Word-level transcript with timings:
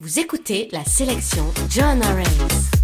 Vous 0.00 0.20
écoutez 0.20 0.68
la 0.70 0.84
sélection 0.84 1.52
John 1.68 2.00
Orange. 2.04 2.77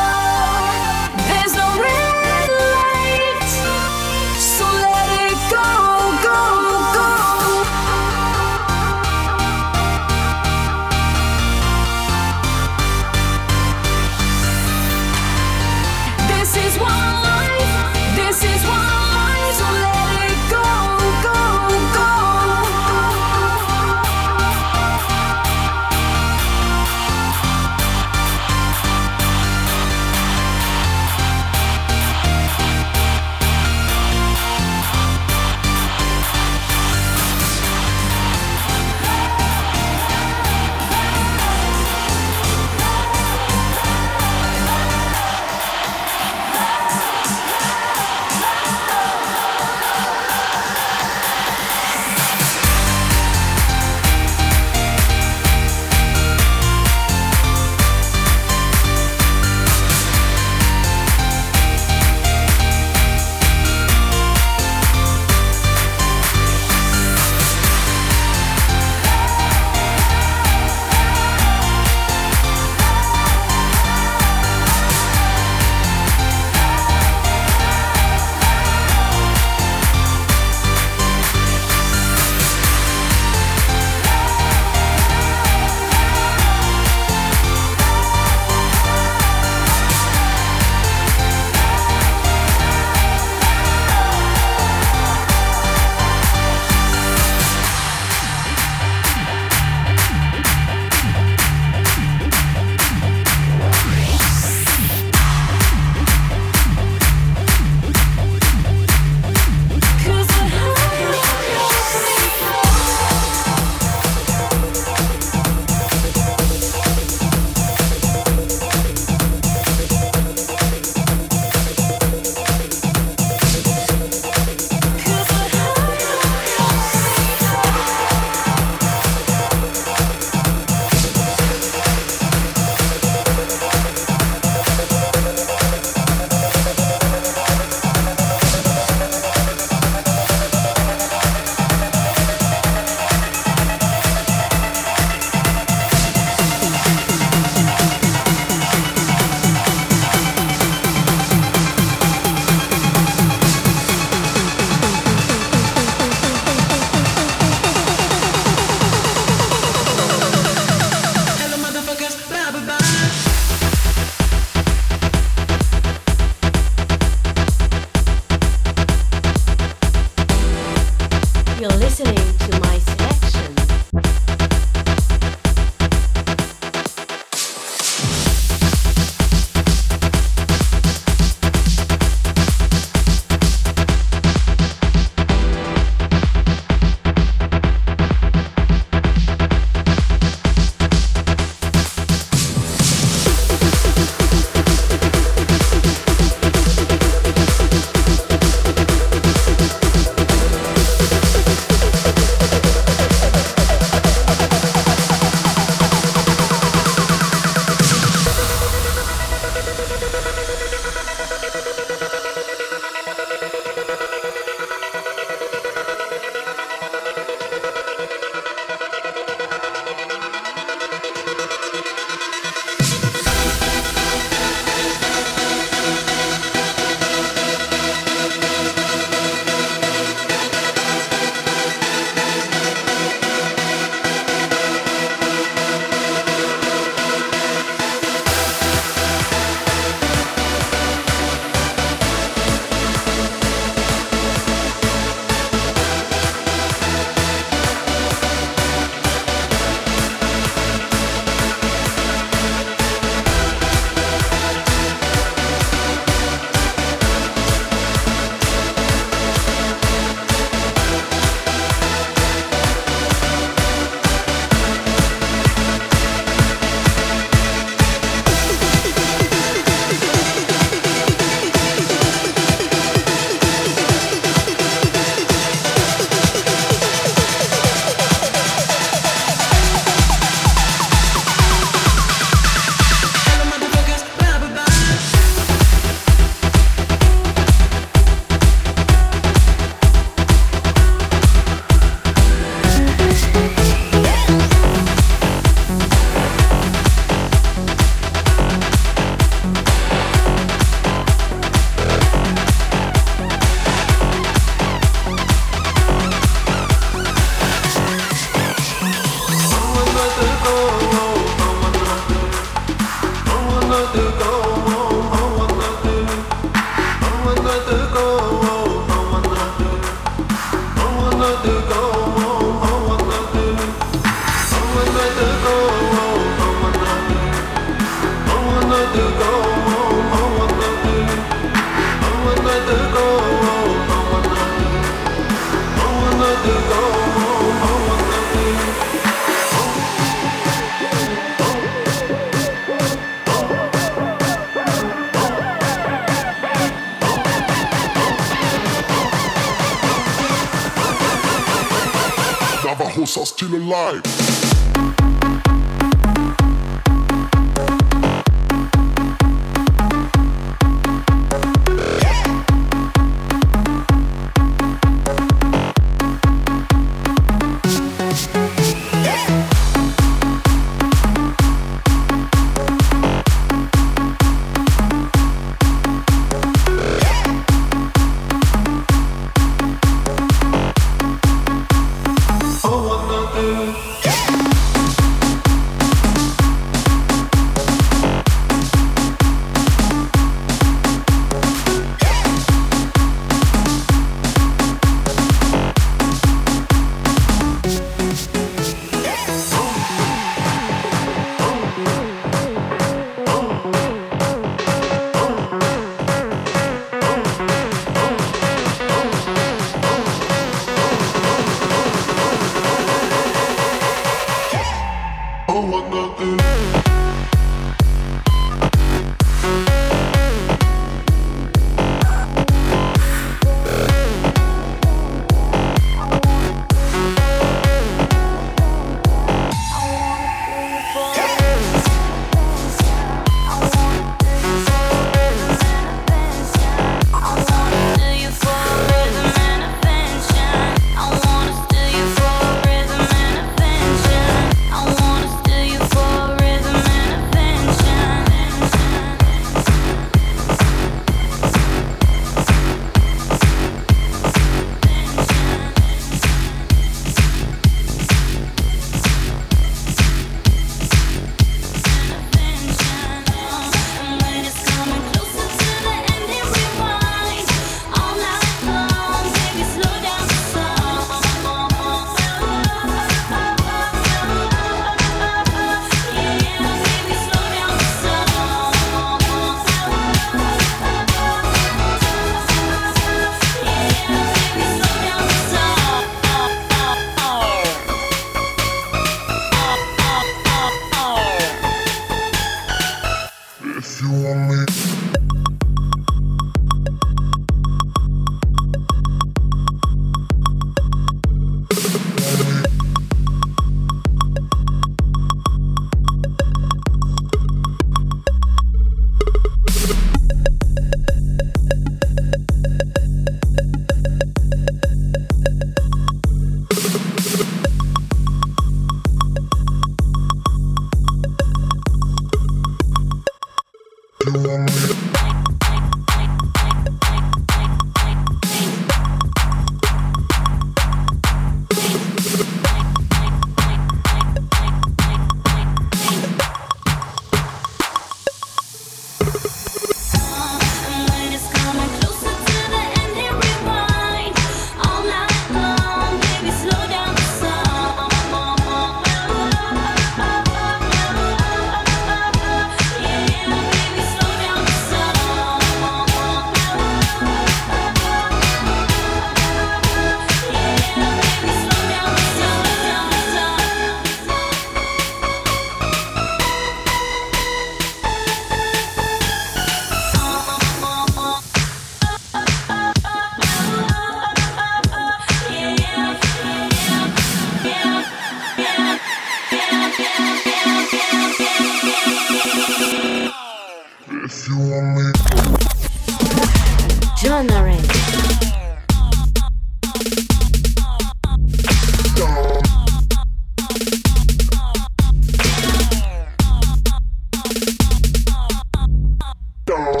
go. 599.71 600.00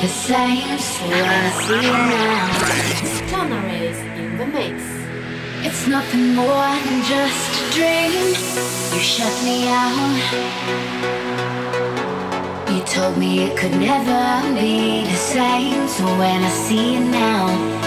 the 0.00 0.08
same, 0.08 0.78
so 0.78 1.04
I 1.06 1.50
see 1.66 1.74
it 1.74 1.92
now. 1.92 3.30
Donna 3.30 3.66
is 3.72 3.98
in 4.16 4.38
the 4.38 4.46
mix. 4.46 4.82
It's 5.66 5.88
nothing 5.88 6.34
more 6.36 6.70
than 6.84 7.02
just 7.02 7.50
a 7.60 7.70
dream. 7.74 8.12
You 8.94 9.00
shut 9.00 9.34
me 9.42 9.68
out. 9.68 10.18
You 12.70 12.80
told 12.84 13.18
me 13.18 13.40
it 13.40 13.56
could 13.56 13.72
never 13.72 14.54
be 14.54 15.02
the 15.02 15.16
same, 15.16 15.88
so 15.88 16.04
when 16.18 16.44
I 16.44 16.50
see 16.50 16.94
you 16.94 17.00
now. 17.00 17.77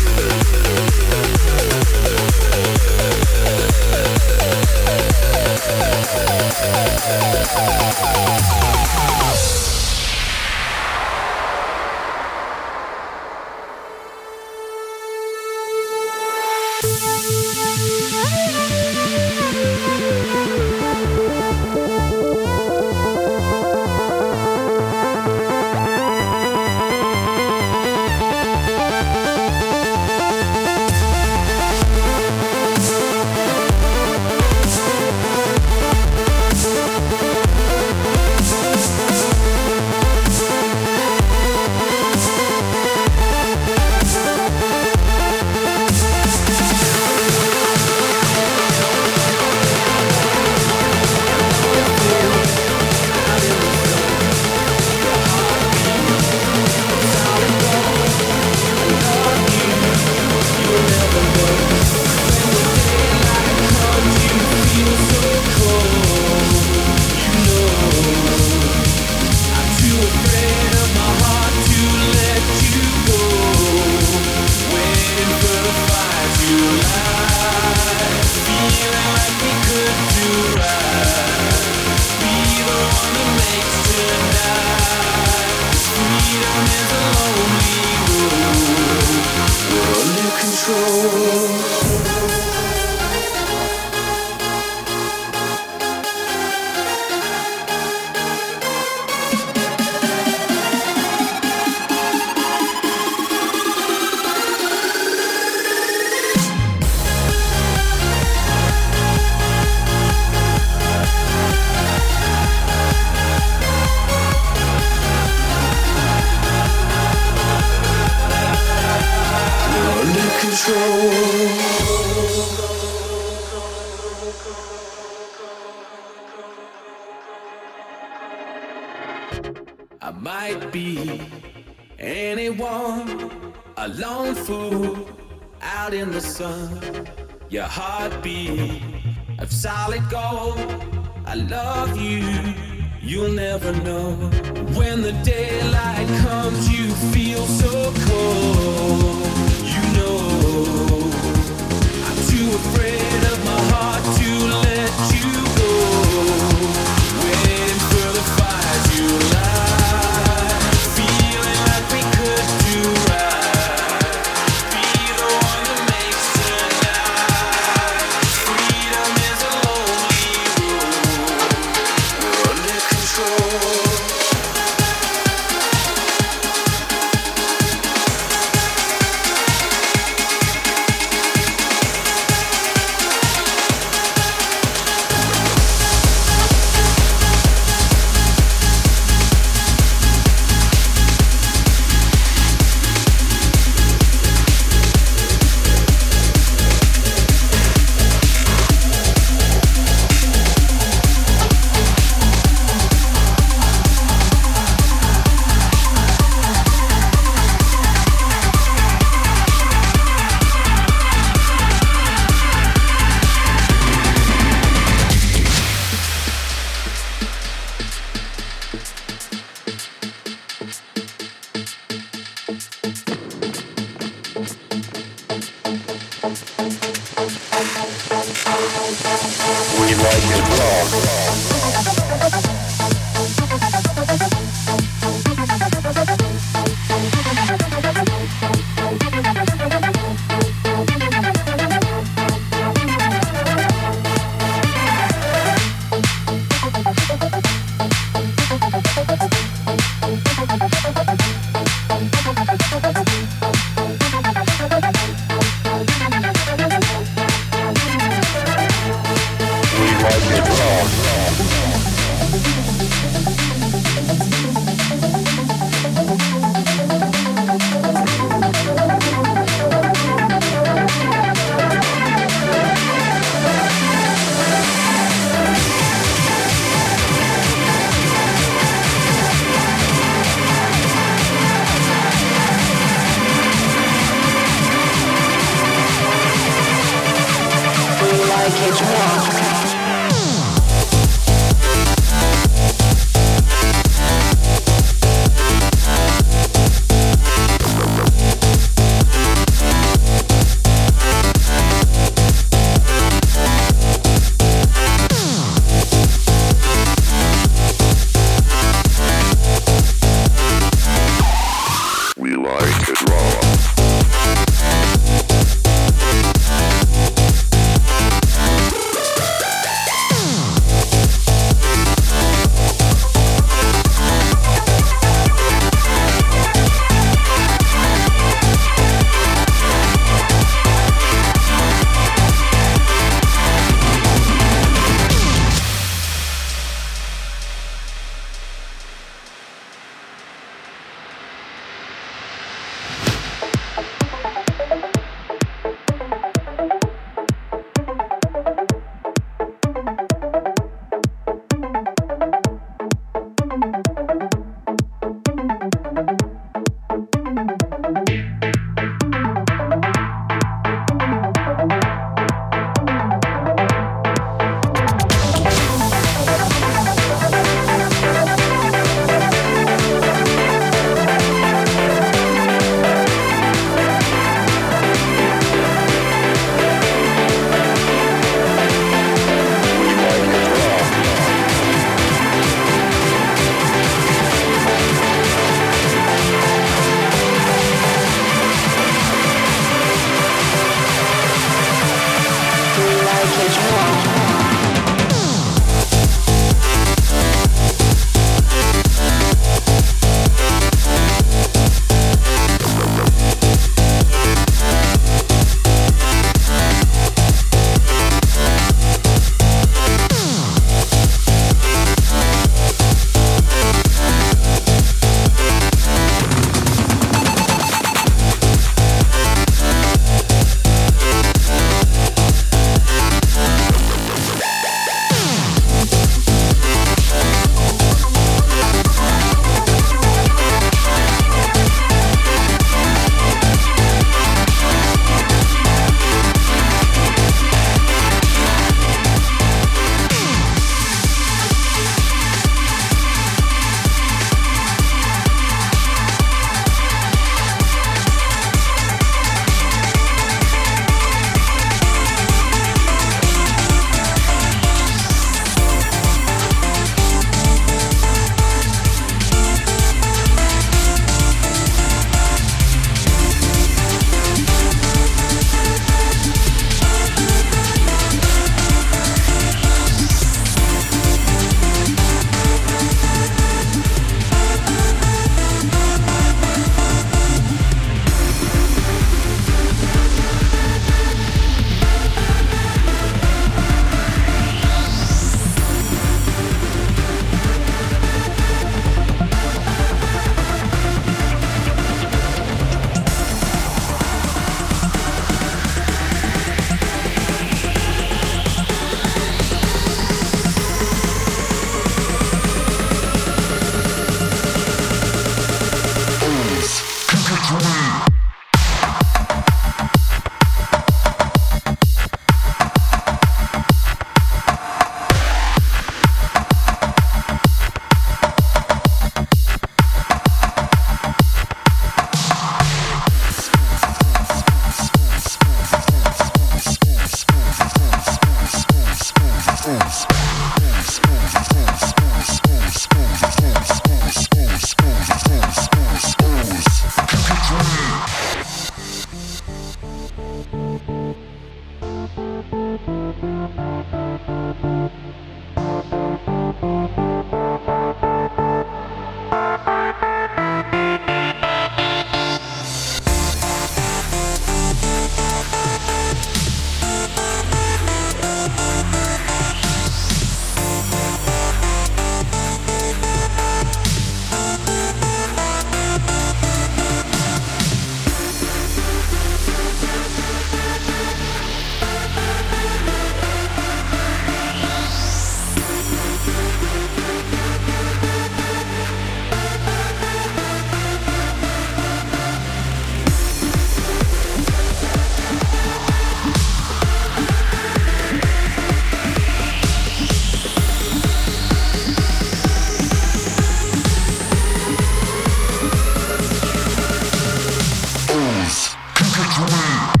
to 599.21 599.41
me. 599.45 600.00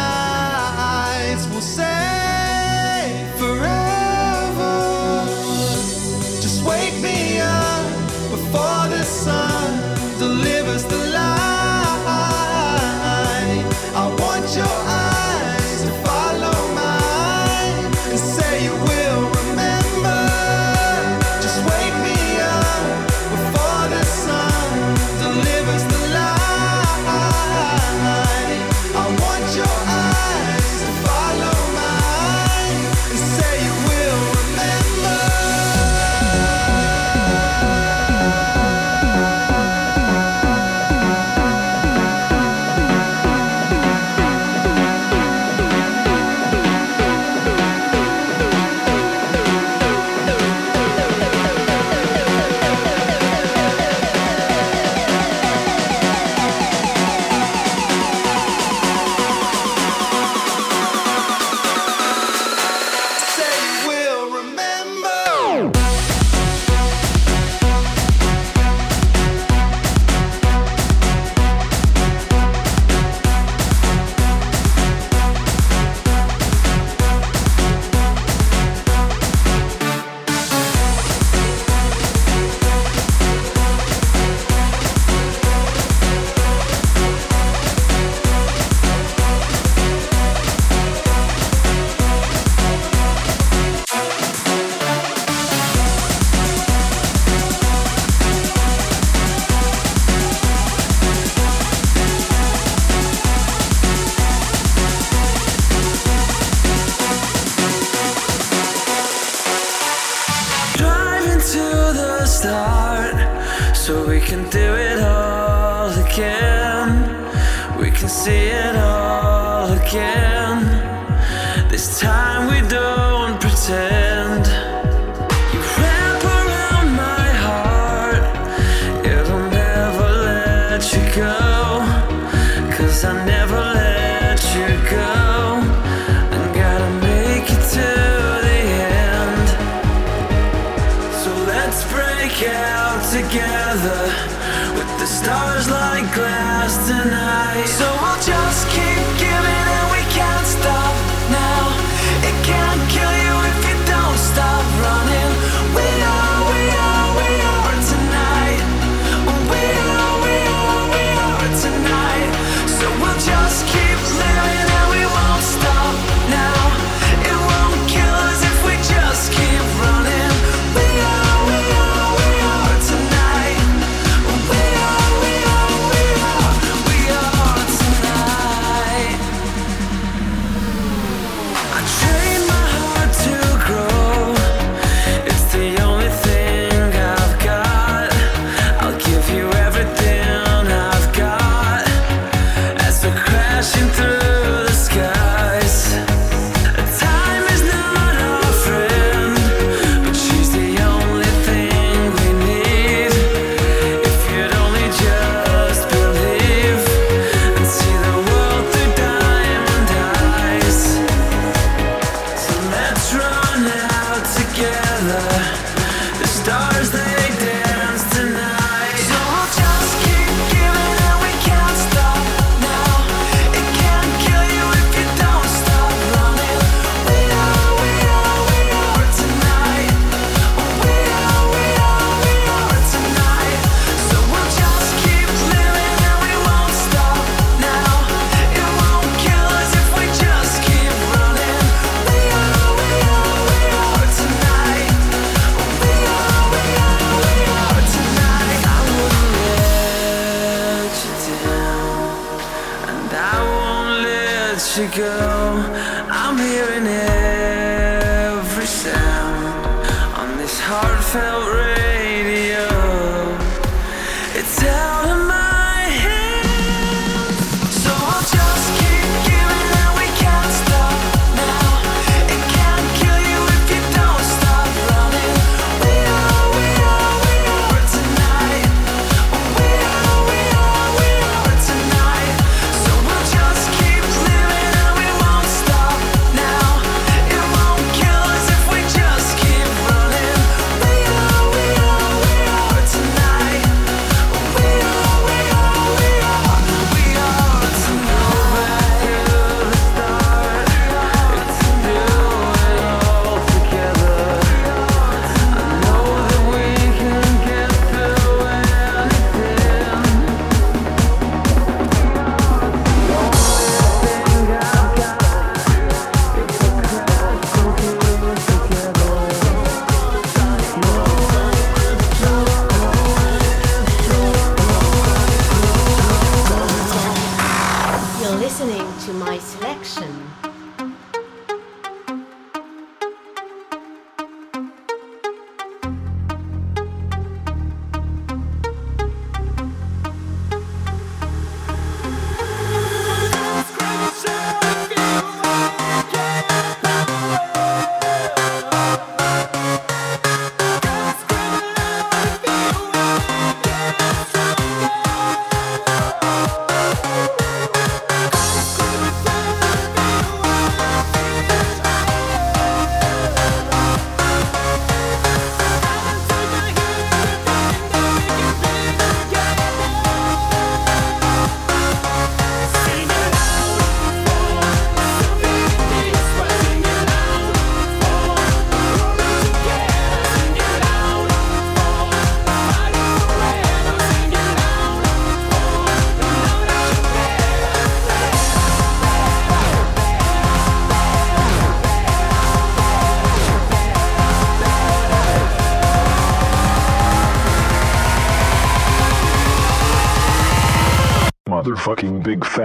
I 118.13 118.25
never 118.25 118.73
let 118.73 119.00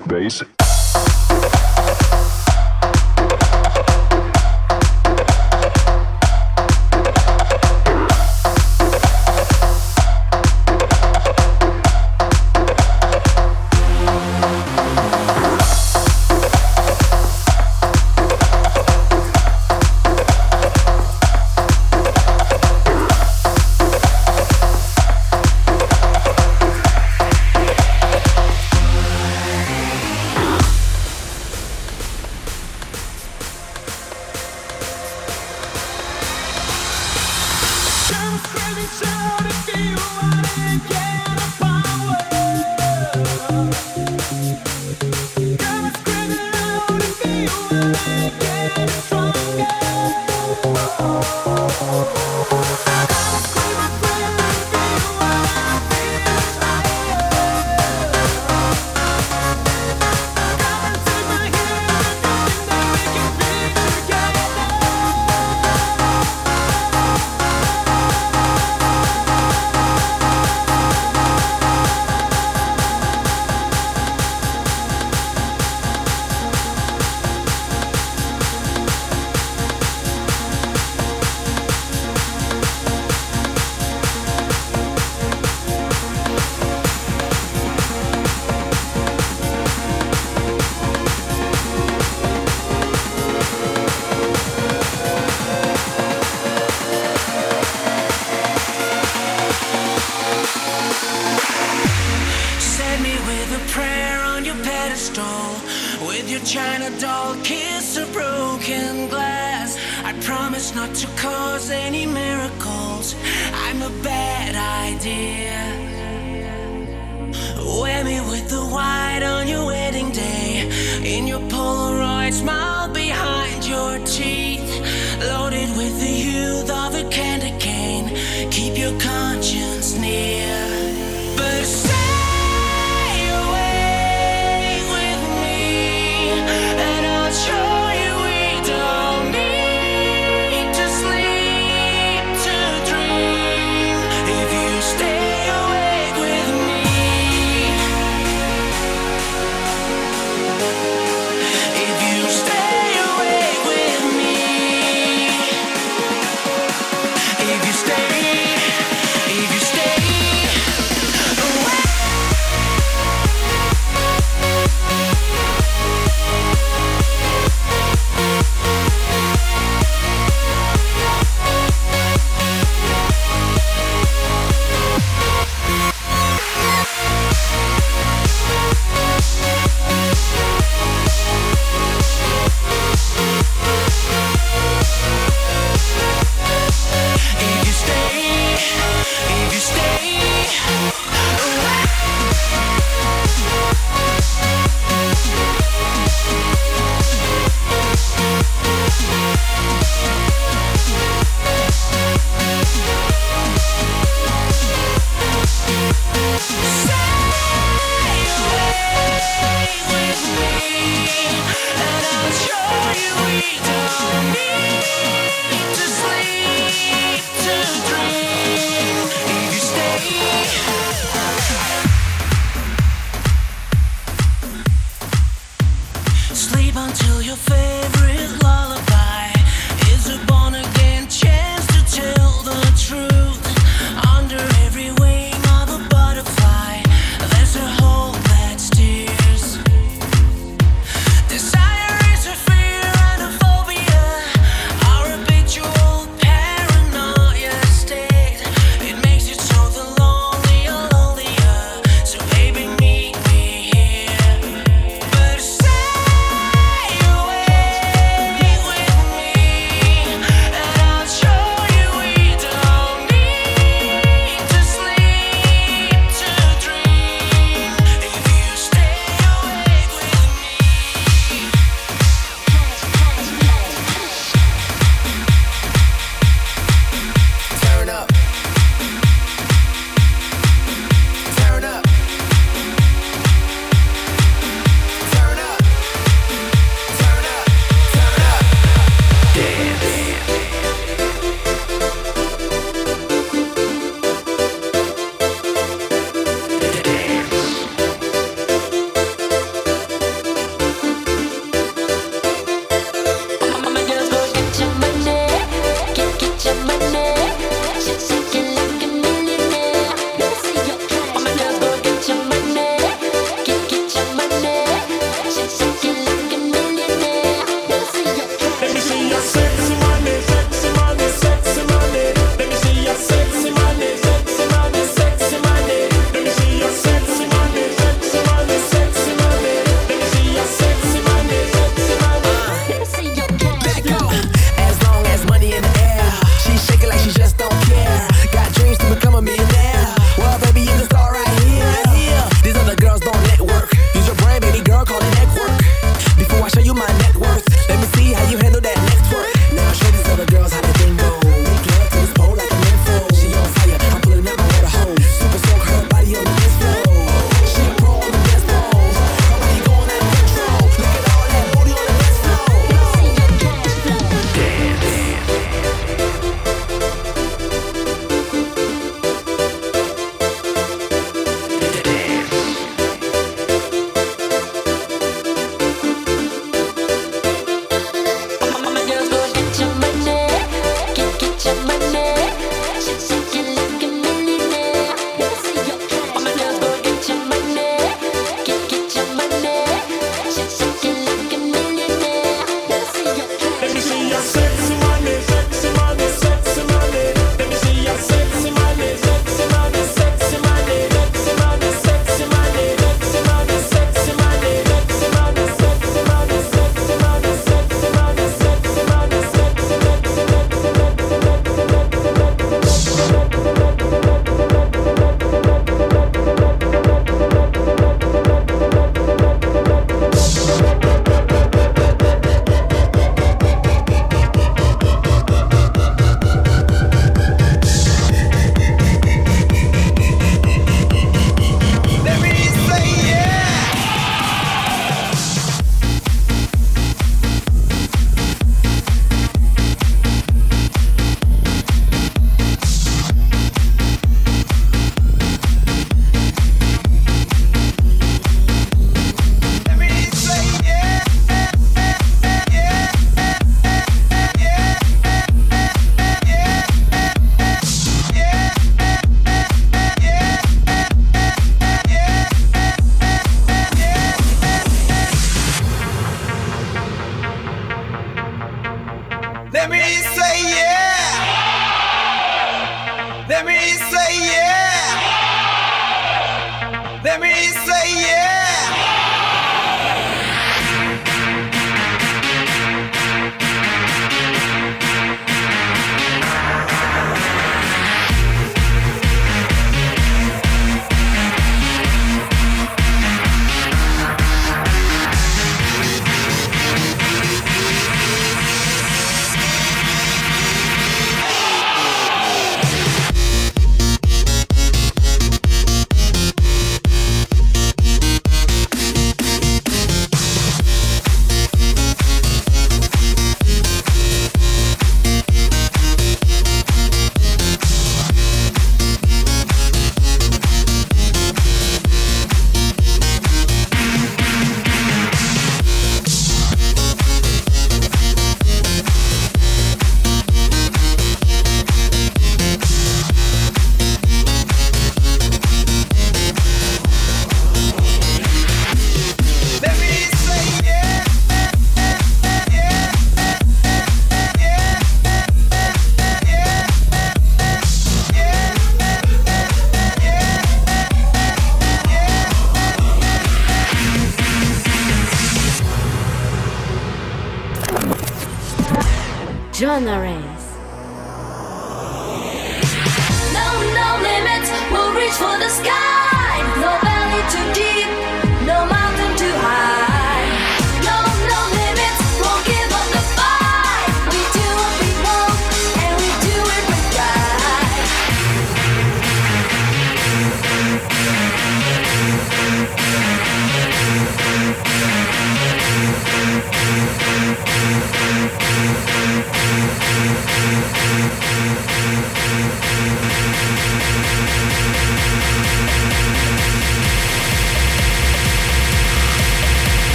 motherfucking 0.00 0.47